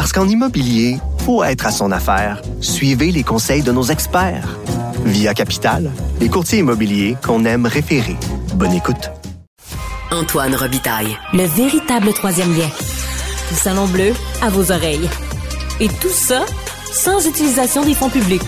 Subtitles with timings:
[0.00, 0.96] Parce qu'en immobilier,
[1.26, 2.40] faut être à son affaire.
[2.62, 4.56] Suivez les conseils de nos experts.
[5.04, 8.16] Via Capital, les courtiers immobiliers qu'on aime référer.
[8.54, 9.10] Bonne écoute.
[10.10, 12.70] Antoine Robitaille, le véritable troisième lien.
[13.50, 15.10] Le Salon Bleu à vos oreilles.
[15.80, 16.46] Et tout ça
[16.90, 18.40] sans utilisation des fonds publics.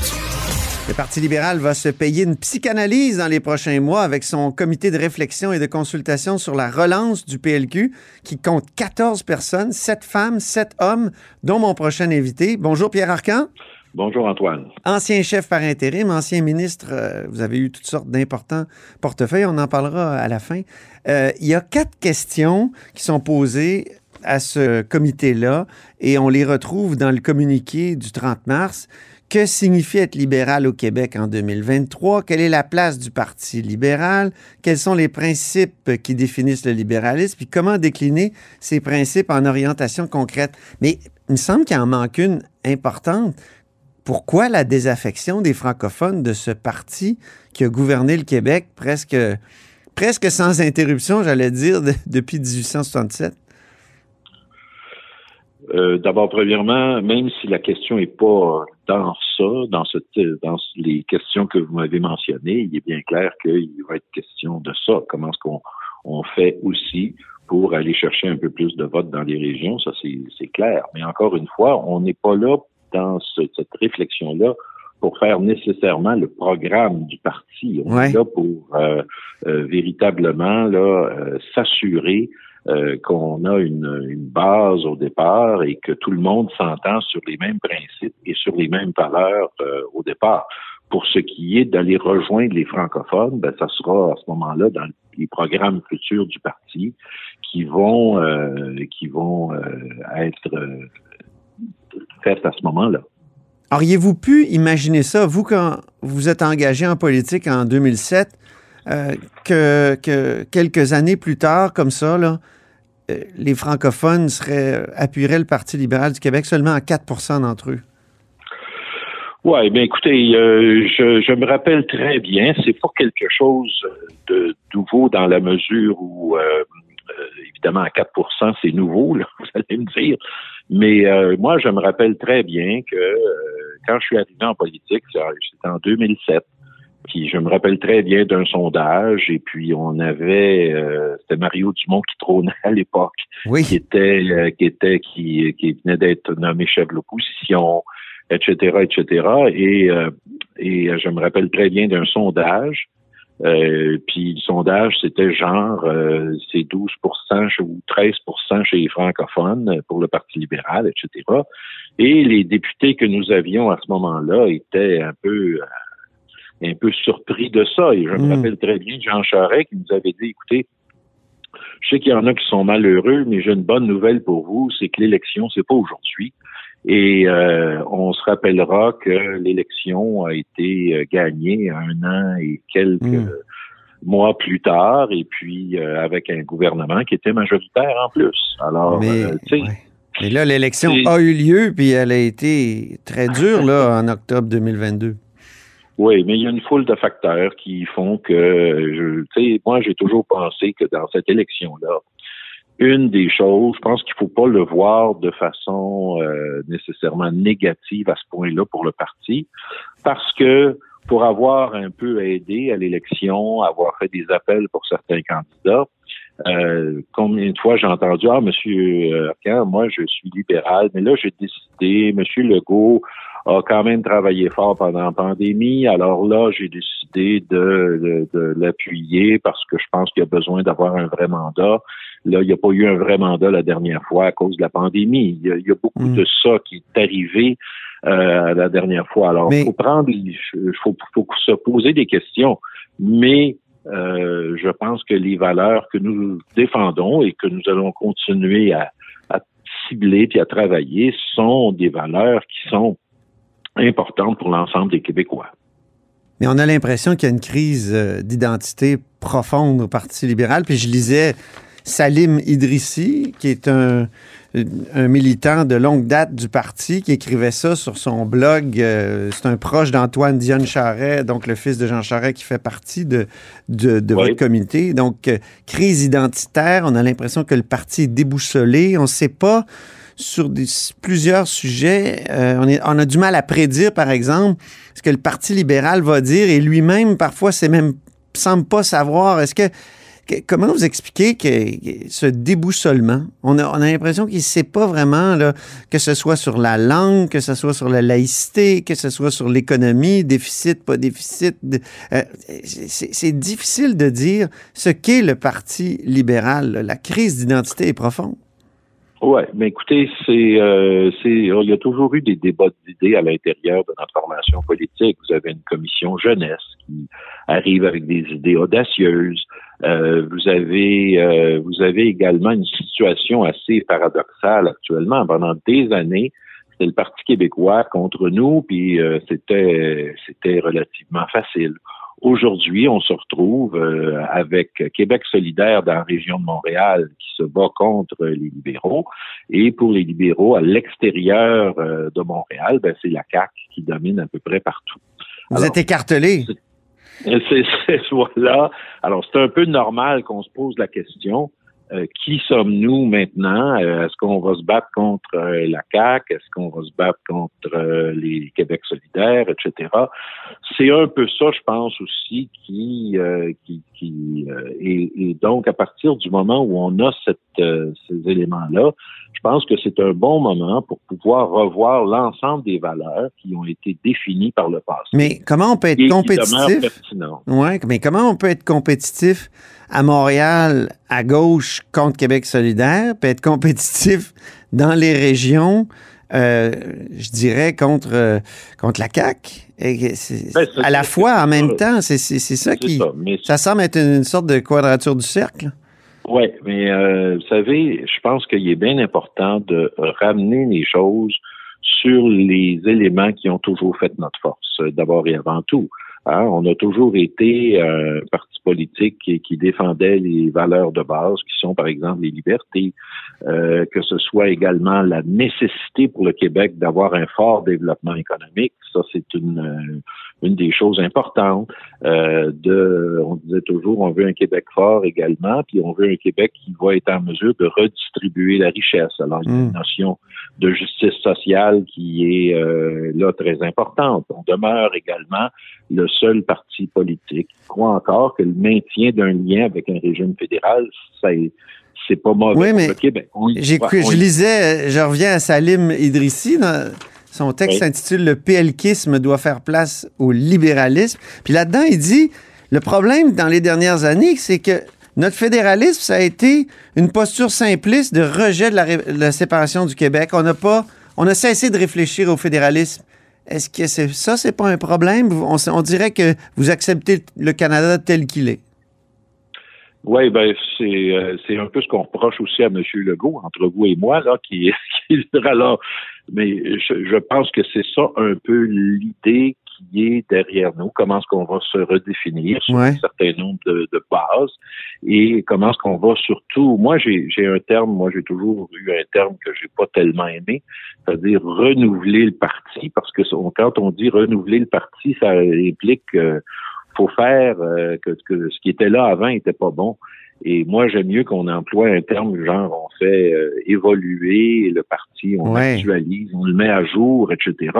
[0.88, 4.90] Le Parti libéral va se payer une psychanalyse dans les prochains mois avec son comité
[4.90, 7.92] de réflexion et de consultation sur la relance du PLQ
[8.24, 11.12] qui compte 14 personnes, 7 femmes, 7 hommes,
[11.44, 12.56] dont mon prochain invité.
[12.56, 13.46] Bonjour Pierre Arcan.
[13.94, 14.70] Bonjour Antoine.
[14.84, 18.64] Ancien chef par intérim, ancien ministre, euh, vous avez eu toutes sortes d'importants
[19.00, 20.62] portefeuilles, on en parlera à la fin.
[21.08, 23.92] Euh, il y a quatre questions qui sont posées
[24.24, 25.66] à ce comité-là
[26.00, 28.88] et on les retrouve dans le communiqué du 30 mars.
[29.28, 32.22] Que signifie être libéral au Québec en 2023?
[32.22, 34.30] Quelle est la place du Parti libéral?
[34.60, 37.36] Quels sont les principes qui définissent le libéralisme?
[37.36, 40.52] Puis comment décliner ces principes en orientation concrète?
[40.82, 40.98] Mais
[41.30, 43.34] il me semble qu'il en manque une importante
[44.04, 47.18] pourquoi la désaffection des francophones de ce parti
[47.52, 49.16] qui a gouverné le Québec presque,
[49.94, 53.34] presque sans interruption, j'allais dire, depuis 1867?
[55.70, 59.98] Euh, D'abord, premièrement, même si la question n'est pas dans ça, dans, ce,
[60.42, 64.60] dans les questions que vous m'avez mentionnées, il est bien clair qu'il va être question
[64.60, 65.00] de ça.
[65.08, 65.60] Comment est-ce qu'on
[66.04, 67.14] on fait aussi
[67.46, 70.84] pour aller chercher un peu plus de votes dans les régions, ça c'est clair.
[70.94, 72.56] Mais encore une fois, on n'est pas là
[72.92, 74.54] dans cette réflexion-là
[75.00, 77.82] pour faire nécessairement le programme du parti.
[77.84, 79.02] On est là pour euh,
[79.46, 82.30] euh, véritablement là euh, s'assurer
[83.02, 87.58] qu'on a une, base au départ et que tout le monde s'entend sur les mêmes
[87.58, 89.52] principes et sur les mêmes valeurs
[89.92, 90.46] au départ.
[90.90, 94.86] Pour ce qui est d'aller rejoindre les francophones, ben, ça sera à ce moment-là dans
[95.16, 96.94] les programmes futurs du parti
[97.50, 98.20] qui vont
[98.90, 99.52] qui vont
[100.16, 100.50] être
[102.26, 103.00] à ce moment-là.
[103.72, 108.28] Auriez-vous pu imaginer ça, vous, quand vous êtes engagé en politique en 2007,
[108.88, 112.38] euh, que, quelques années plus tard, comme ça, là,
[113.10, 117.80] euh, les francophones seraient, appuieraient le Parti libéral du Québec seulement à 4% d'entre eux?
[119.44, 123.72] Oui, bien écoutez, euh, je, me rappelle très bien, c'est pas quelque chose
[124.28, 126.36] de nouveau dans la mesure où,
[127.48, 130.16] évidemment, à 4% c'est nouveau, vous allez me dire,
[130.70, 133.18] mais euh, moi, je me rappelle très bien que euh,
[133.86, 136.44] quand je suis arrivé en politique, c'était en 2007,
[137.06, 141.72] puis je me rappelle très bien d'un sondage, et puis on avait, euh, c'était Mario
[141.72, 143.14] Dumont qui trônait à l'époque,
[143.44, 147.82] qui était, qui était, qui, qui venait d'être nommé chef de l'opposition,
[148.30, 149.28] etc., etc.
[149.54, 149.90] Et,
[150.58, 152.88] et je me rappelle très bien d'un sondage
[153.44, 160.00] euh, puis le sondage, c'était genre euh, c'est 12% ou 13% chez les francophones pour
[160.00, 161.24] le Parti libéral, etc.
[161.98, 165.64] Et les députés que nous avions à ce moment-là étaient un peu euh,
[166.70, 167.94] un peu surpris de ça.
[167.94, 168.32] Et je me hmm.
[168.32, 170.66] rappelle très bien Jean Charest qui nous avait dit, écoutez,
[171.80, 174.46] je sais qu'il y en a qui sont malheureux, mais j'ai une bonne nouvelle pour
[174.46, 176.32] vous, c'est que l'élection, c'est pas aujourd'hui.
[176.84, 183.02] Et euh, on se rappellera que l'élection a été euh, gagnée un an et quelques
[183.02, 183.30] hmm.
[184.04, 188.56] mois plus tard, et puis euh, avec un gouvernement qui était majoritaire en plus.
[188.60, 189.26] Alors, mais,
[190.20, 194.48] mais là, l'élection a eu lieu, puis elle a été très dure là en octobre
[194.48, 195.16] 2022.
[196.04, 199.80] Oui, mais il y a une foule de facteurs qui font que, tu sais, moi,
[199.82, 202.00] j'ai toujours pensé que dans cette élection-là,
[202.80, 207.30] une des choses, je pense qu'il ne faut pas le voir de façon euh, nécessairement
[207.30, 209.46] négative à ce point-là pour le parti,
[210.02, 210.76] parce que
[211.06, 215.84] pour avoir un peu aidé à l'élection, avoir fait des appels pour certains candidats,
[216.48, 221.14] euh, combien de fois j'ai entendu Ah, Monsieur Arcan, moi je suis libéral, mais là
[221.14, 223.02] j'ai décidé, Monsieur Legault
[223.46, 229.38] a quand même travaillé fort pendant la pandémie, alors là j'ai décidé de, de l'appuyer
[229.38, 231.80] parce que je pense qu'il y a besoin d'avoir un vrai mandat.
[232.24, 234.62] Là, il n'y a pas eu un vrai mandat la dernière fois à cause de
[234.62, 235.40] la pandémie.
[235.42, 236.14] Il y a, beaucoup hmm.
[236.14, 237.58] de ça qui est arrivé
[238.06, 239.30] euh, la dernière fois.
[239.30, 240.36] Alors, il faut prendre, il
[240.82, 242.58] faut, faut, se poser des questions,
[242.98, 243.56] mais
[243.86, 248.92] euh, je pense que les valeurs que nous défendons et que nous allons continuer à,
[249.88, 252.98] cibler puis à travailler sont des valeurs qui sont
[253.76, 255.46] importantes pour l'ensemble des Québécois.
[256.40, 260.64] Mais on a l'impression qu'il y a une crise euh, d'identité profonde au Parti libéral.
[260.64, 261.34] Puis je lisais
[261.84, 264.08] Salim Idrissi, qui est un,
[264.94, 268.78] un militant de longue date du parti, qui écrivait ça sur son blog.
[268.80, 272.58] Euh, c'est un proche d'Antoine Dionne Charret, donc le fils de Jean Charret, qui fait
[272.58, 273.26] partie de,
[273.68, 274.92] de, votre comité.
[274.92, 278.98] Donc, euh, crise identitaire, on a l'impression que le parti est déboussolé.
[278.98, 279.64] On ne sait pas
[280.16, 280.50] sur
[281.00, 282.24] plusieurs sujets.
[282.30, 284.62] Euh, on, a du mal à prédire, par exemple,
[284.94, 287.94] ce que le Parti libéral va dire et lui-même, parfois, c'est même
[288.34, 289.40] semble pas savoir.
[289.40, 289.68] Est-ce que
[290.46, 293.24] comment vous expliquez que, ce déboussolement?
[293.42, 295.54] On a, on a l'impression qu'il ne sait pas vraiment, là,
[295.90, 299.30] que ce soit sur la langue, que ce soit sur la laïcité, que ce soit
[299.30, 301.56] sur l'économie, déficit, pas déficit.
[302.12, 302.22] Euh,
[302.88, 306.82] c'est difficile de dire ce qu'est le Parti libéral.
[306.84, 308.36] La crise d'identité est profonde.
[309.24, 313.22] Oui, mais écoutez, c'est, euh, c'est, il y a toujours eu des débats d'idées à
[313.22, 315.16] l'intérieur de notre formation politique.
[315.28, 317.06] Vous avez une commission jeunesse qui
[317.46, 319.46] arrive avec des idées audacieuses.
[319.84, 325.24] Euh, vous avez, euh, vous avez également une situation assez paradoxale actuellement.
[325.24, 326.32] Pendant des années,
[326.72, 331.74] c'était le Parti québécois contre nous, puis euh, c'était, c'était relativement facile.
[332.22, 337.42] Aujourd'hui, on se retrouve euh, avec Québec solidaire dans la région de Montréal qui se
[337.42, 339.04] bat contre les libéraux.
[339.50, 344.20] Et pour les libéraux, à l'extérieur euh, de Montréal, ben, c'est la CAQ qui domine
[344.20, 345.00] à peu près partout.
[345.50, 346.44] Vous êtes écartelé.
[347.24, 348.70] C'est voilà.
[349.02, 351.50] Alors, c'est un peu normal qu'on se pose la question
[351.92, 353.78] euh, qui sommes-nous maintenant?
[353.78, 356.34] Euh, est-ce qu'on va se battre contre euh, la CAQ?
[356.34, 359.90] Est-ce qu'on va se battre contre les Québec solidaires, etc.?
[360.76, 363.16] C'est un peu ça, je pense aussi, qui,
[363.64, 364.46] qui, qui
[364.80, 368.92] et, donc à partir du moment où on a cette, ces éléments-là,
[369.32, 373.64] je pense que c'est un bon moment pour pouvoir revoir l'ensemble des valeurs qui ont
[373.64, 375.10] été définies par le passé.
[375.14, 377.02] Mais comment on peut être compétitif?
[377.46, 379.50] Ouais, mais comment on peut être compétitif
[379.92, 384.32] à Montréal à gauche contre Québec solidaire, puis être compétitif
[384.72, 385.86] dans les régions,
[386.32, 386.70] euh,
[387.10, 388.40] je dirais, contre, euh,
[388.80, 389.68] contre la CAQ.
[389.78, 393.00] Ben, à la fois, en même temps, c'est ça qui...
[393.42, 395.72] Ça, semble être une, sorte de quadrature du cercle.
[396.26, 401.34] Oui, mais euh, vous savez, je pense qu'il est bien important de ramener les choses
[401.82, 405.88] sur les éléments qui ont toujours fait notre force, d'abord et avant tout.
[406.24, 411.34] Hein, on a toujours été un parti politique qui, qui, défendait les valeurs de base,
[411.48, 412.94] qui sont par exemple les libertés,
[413.48, 418.72] euh, que ce soit également la nécessité pour le Québec d'avoir un fort développement économique.
[418.92, 420.00] Ça, c'est une, euh,
[420.42, 421.68] une des choses importantes.
[422.04, 426.16] Euh, de, on disait toujours, on veut un Québec fort également, puis on veut un
[426.16, 429.12] Québec qui va être en mesure de redistribuer la richesse.
[429.20, 429.72] Alors, il y a une mm.
[429.72, 430.18] notion
[430.58, 434.26] de justice sociale qui est euh, là très importante.
[434.30, 435.48] On demeure également
[435.90, 440.34] le seul parti politique qui croit encore que le maintien d'un lien avec un régime
[440.38, 440.86] fédéral,
[441.22, 443.28] c'est pas mauvais pour le Québec.
[443.34, 446.58] je lisais, je reviens à Salim Idrissi,
[447.32, 451.18] son texte s'intitule Le PLQisme doit faire place au libéralisme.
[451.42, 452.30] Puis là-dedans, il dit
[452.70, 454.82] le problème dans les dernières années, c'est que
[455.16, 459.94] notre fédéralisme, ça a été une posture simpliste de rejet de la, la séparation du
[459.94, 460.30] Québec.
[460.32, 460.86] On n'a pas,
[461.16, 463.02] on a cessé de réfléchir au fédéralisme.
[463.46, 465.32] Est-ce que c'est, ça, c'est pas un problème?
[465.42, 468.60] On, dirait que vous acceptez le Canada tel qu'il est.
[470.04, 472.82] Oui, ben c'est euh, c'est un peu ce qu'on reproche aussi à M.
[472.94, 474.72] Legault, entre vous et moi, là, qui,
[475.08, 475.80] qui alors,
[476.32, 479.56] mais je, je pense que c'est ça un peu l'idée
[479.90, 483.88] qui est derrière nous, comment est-ce qu'on va se redéfinir sur un certain nombre de,
[484.10, 484.50] bases
[485.06, 488.92] et comment est-ce qu'on va surtout, moi j'ai, j'ai un terme, moi j'ai toujours eu
[488.92, 490.62] un terme que j'ai pas tellement aimé,
[491.04, 493.22] c'est-à-dire renouveler le parti, parce que
[493.54, 496.40] quand on dit renouveler le parti, ça implique qu'il
[496.96, 498.16] faut faire euh, que,
[498.50, 499.96] ce qui était là avant n'était pas bon.
[500.44, 505.36] Et moi, j'aime mieux qu'on emploie un terme genre on fait euh, évoluer le parti,
[505.38, 507.70] on actualise, on le met à jour, etc.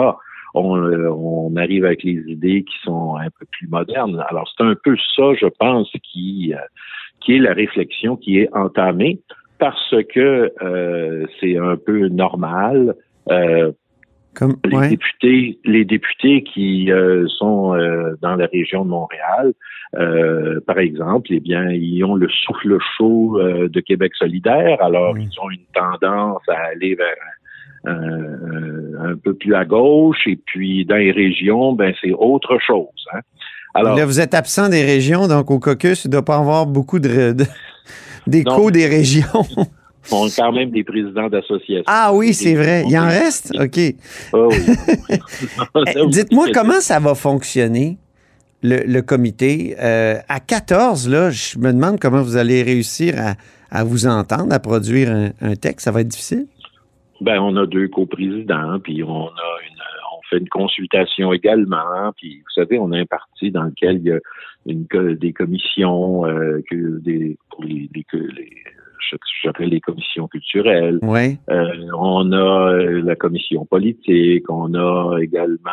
[0.55, 4.23] Euh, on, arrive avec les idées qui sont un peu plus modernes.
[4.29, 6.59] Alors, c'est un peu ça, je pense, qui, euh,
[7.21, 9.19] qui est la réflexion qui est entamée
[9.59, 12.95] parce que euh, c'est un peu normal.
[14.35, 16.89] Comme, les députés, les députés qui
[17.37, 17.75] sont
[18.21, 19.53] dans la région de Montréal,
[20.65, 24.81] par exemple, eh bien, ils ont le souffle chaud de Québec solidaire.
[24.81, 27.15] Alors, ils ont une tendance à aller vers
[27.85, 32.87] euh, un peu plus à gauche, et puis dans les régions, ben c'est autre chose.
[33.13, 33.19] Hein.
[33.73, 36.65] Alors, là, vous êtes absent des régions, donc au caucus, il ne doit pas avoir
[36.65, 37.35] beaucoup de,
[38.25, 39.43] d'écho des régions.
[40.11, 41.83] On a quand même des présidents d'associations.
[41.87, 42.83] Ah oui, c'est vrai.
[42.87, 43.53] Il en reste?
[43.59, 43.79] OK.
[44.33, 44.57] Ah oui.
[45.95, 47.97] Eh, Dites-moi comment ça va fonctionner,
[48.61, 49.75] le, le comité?
[49.79, 53.35] Euh, à 14, là, je me demande comment vous allez réussir à,
[53.71, 55.85] à vous entendre, à produire un, un, texte.
[55.85, 56.47] Ça va être difficile?
[57.21, 59.83] Ben, on a deux coprésidents, puis on a une
[60.13, 64.03] on fait une consultation également, puis vous savez, on a un parti dans lequel il
[64.03, 64.19] y a
[64.65, 68.63] une, des commissions euh, que des pour les, les, les
[69.43, 70.99] j'appelle les commissions culturelles.
[71.49, 71.65] Euh,
[71.97, 75.71] on a euh, la commission politique, on a également,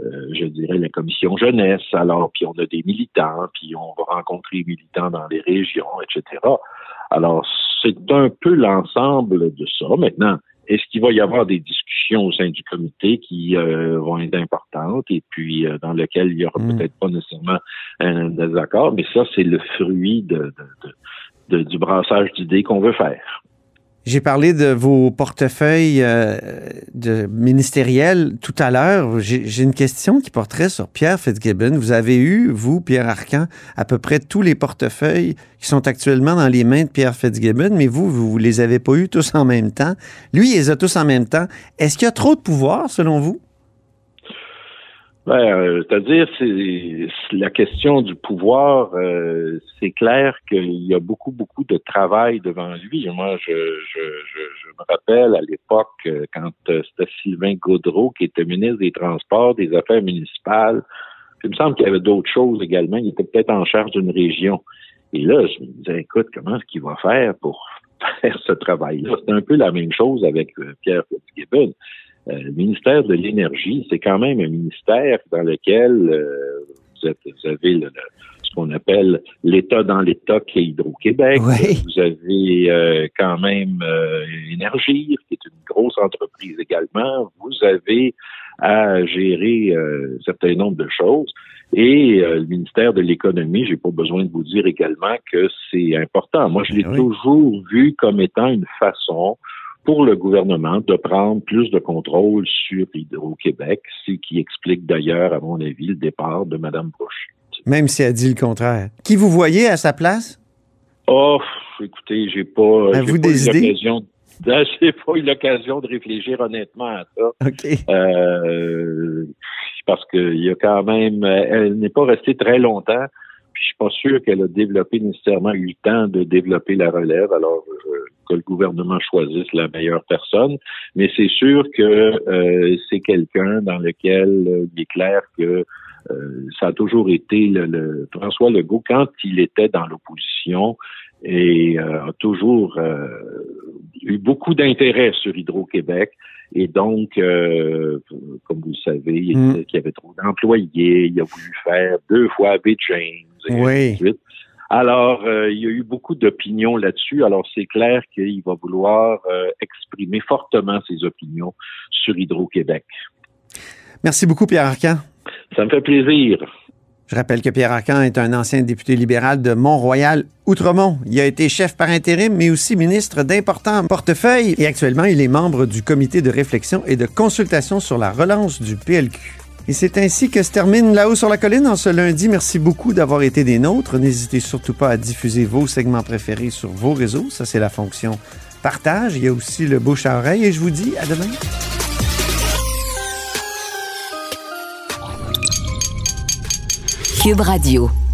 [0.00, 1.82] euh, je dirais, la commission jeunesse.
[1.92, 5.86] Alors, puis on a des militants, puis on va rencontrer les militants dans les régions,
[6.02, 6.40] etc.
[7.10, 7.46] Alors,
[7.82, 9.86] c'est un peu l'ensemble de ça.
[9.98, 14.18] Maintenant, est-ce qu'il va y avoir des discussions au sein du comité qui euh, vont
[14.18, 16.76] être importantes et puis euh, dans lesquelles il y aura Mm.
[16.76, 17.58] peut-être pas nécessairement
[18.00, 20.44] un désaccord, mais ça, c'est le fruit de, de-
[20.84, 20.94] de-
[21.48, 23.20] du brassage d'idées qu'on veut faire.
[24.08, 26.38] J'ai parlé de vos portefeuilles euh,
[27.30, 29.20] ministériels tout à l'heure.
[29.20, 31.72] J'ai une question qui porterait sur Pierre Fitzgibbon.
[31.76, 36.36] Vous avez eu, vous, Pierre Arcan, à peu près tous les portefeuilles qui sont actuellement
[36.36, 39.44] dans les mains de Pierre Fitzgibbon, mais vous, vous les avez pas eu tous en
[39.44, 39.92] même temps.
[40.32, 41.46] Lui, il les a tous en même temps.
[41.78, 43.42] Est-ce qu'il y a trop de pouvoir, selon vous?
[45.28, 48.94] Ben, euh, C'est-à-dire, c'est la question du pouvoir.
[48.94, 53.06] euh, c'est clair qu'il y a beaucoup, beaucoup de travail devant lui.
[53.10, 58.90] Moi, je, me rappelle à l'époque, euh, quand c'était Sylvain Gaudreau qui était ministre des
[58.90, 60.82] Transports, des Affaires municipales.
[61.44, 62.96] Il me semble qu'il y avait d'autres choses également.
[62.96, 64.62] Il était peut-être en charge d'une région.
[65.12, 67.66] Et là, je me disais, écoute, comment est-ce qu'il va faire pour
[68.22, 69.16] faire ce travail-là?
[69.26, 71.74] C'est un peu la même chose avec Pierre Fitzgibbon.
[72.30, 76.60] Euh, le ministère de l'Énergie, c'est quand même un ministère dans lequel euh,
[77.02, 77.92] vous, êtes- vous avez le- le-
[78.42, 81.40] ce qu'on appelle l'État dans l'État qui est Hydro-Québec.
[81.42, 81.78] Oui.
[81.84, 87.30] Vous avez euh, quand même euh, Énergie, qui est une grosse entreprise également.
[87.40, 88.14] Vous avez
[88.60, 91.32] à gérer euh, un certain nombre de choses.
[91.74, 95.94] Et euh, le ministère de l'Économie, j'ai pas besoin de vous dire également que c'est
[95.96, 96.48] important.
[96.48, 96.96] Moi, je l'ai Oui.
[96.96, 99.36] toujours vu comme étant une façon
[99.88, 105.40] pour le gouvernement de prendre plus de contrôle sur Hydro-Québec, ce qui explique d'ailleurs, à
[105.40, 107.28] mon avis, le départ de Mme Bush.
[107.64, 108.90] Même si elle dit le contraire.
[109.02, 110.38] Qui vous voyez à sa place?
[111.06, 111.38] Oh,
[111.82, 114.02] écoutez, j'ai pas, j'ai pas eu l'occasion,
[114.78, 117.46] j'ai pas eu l'occasion de réfléchir honnêtement à ça.
[117.46, 117.66] OK.
[117.88, 119.24] Euh,
[119.86, 123.06] parce qu'il y a quand même, elle n'est pas restée très longtemps.
[123.58, 126.90] Puis je suis pas sûr qu'elle a développé nécessairement eu le temps de développer la
[126.90, 127.32] relève.
[127.32, 130.58] Alors euh, que le gouvernement choisisse la meilleure personne,
[130.94, 135.64] mais c'est sûr que euh, c'est quelqu'un dans lequel euh, il est clair que
[136.58, 140.76] ça a toujours été le, le- François Legault quand il était dans l'opposition
[141.22, 143.08] et euh, a toujours euh,
[144.02, 146.10] eu beaucoup d'intérêt sur Hydro-Québec.
[146.54, 147.98] Et donc, euh,
[148.44, 149.50] comme vous le savez, il Mm.
[149.52, 153.52] disait qu'il y avait trop d'employés, il a voulu faire deux fois Abbé James, et
[153.54, 153.72] Oui.
[153.72, 154.20] ainsi de suite.
[154.70, 157.24] Alors, euh, il y a eu beaucoup d'opinions là-dessus.
[157.24, 161.54] Alors, c'est clair qu'il va vouloir euh, exprimer fortement ses opinions
[161.90, 162.84] sur Hydro-Québec.
[164.04, 164.96] Merci beaucoup, Pierre Arcan.
[165.56, 166.38] Ça me fait plaisir.
[167.08, 170.98] Je rappelle que Pierre Arcan est un ancien député libéral de Mont-Royal-Outremont.
[171.06, 174.54] Il a été chef par intérim, mais aussi ministre d'importants portefeuilles.
[174.58, 178.60] Et actuellement, il est membre du comité de réflexion et de consultation sur la relance
[178.60, 179.38] du PLQ.
[179.68, 182.28] Et c'est ainsi que se termine là-haut sur la colline en ce lundi.
[182.28, 183.98] Merci beaucoup d'avoir été des nôtres.
[183.98, 187.28] N'hésitez surtout pas à diffuser vos segments préférés sur vos réseaux.
[187.30, 188.18] Ça, c'est la fonction
[188.62, 189.16] partage.
[189.16, 190.44] Il y a aussi le bouche à oreille.
[190.44, 191.26] Et je vous dis à demain.
[197.20, 198.07] Cube Radio.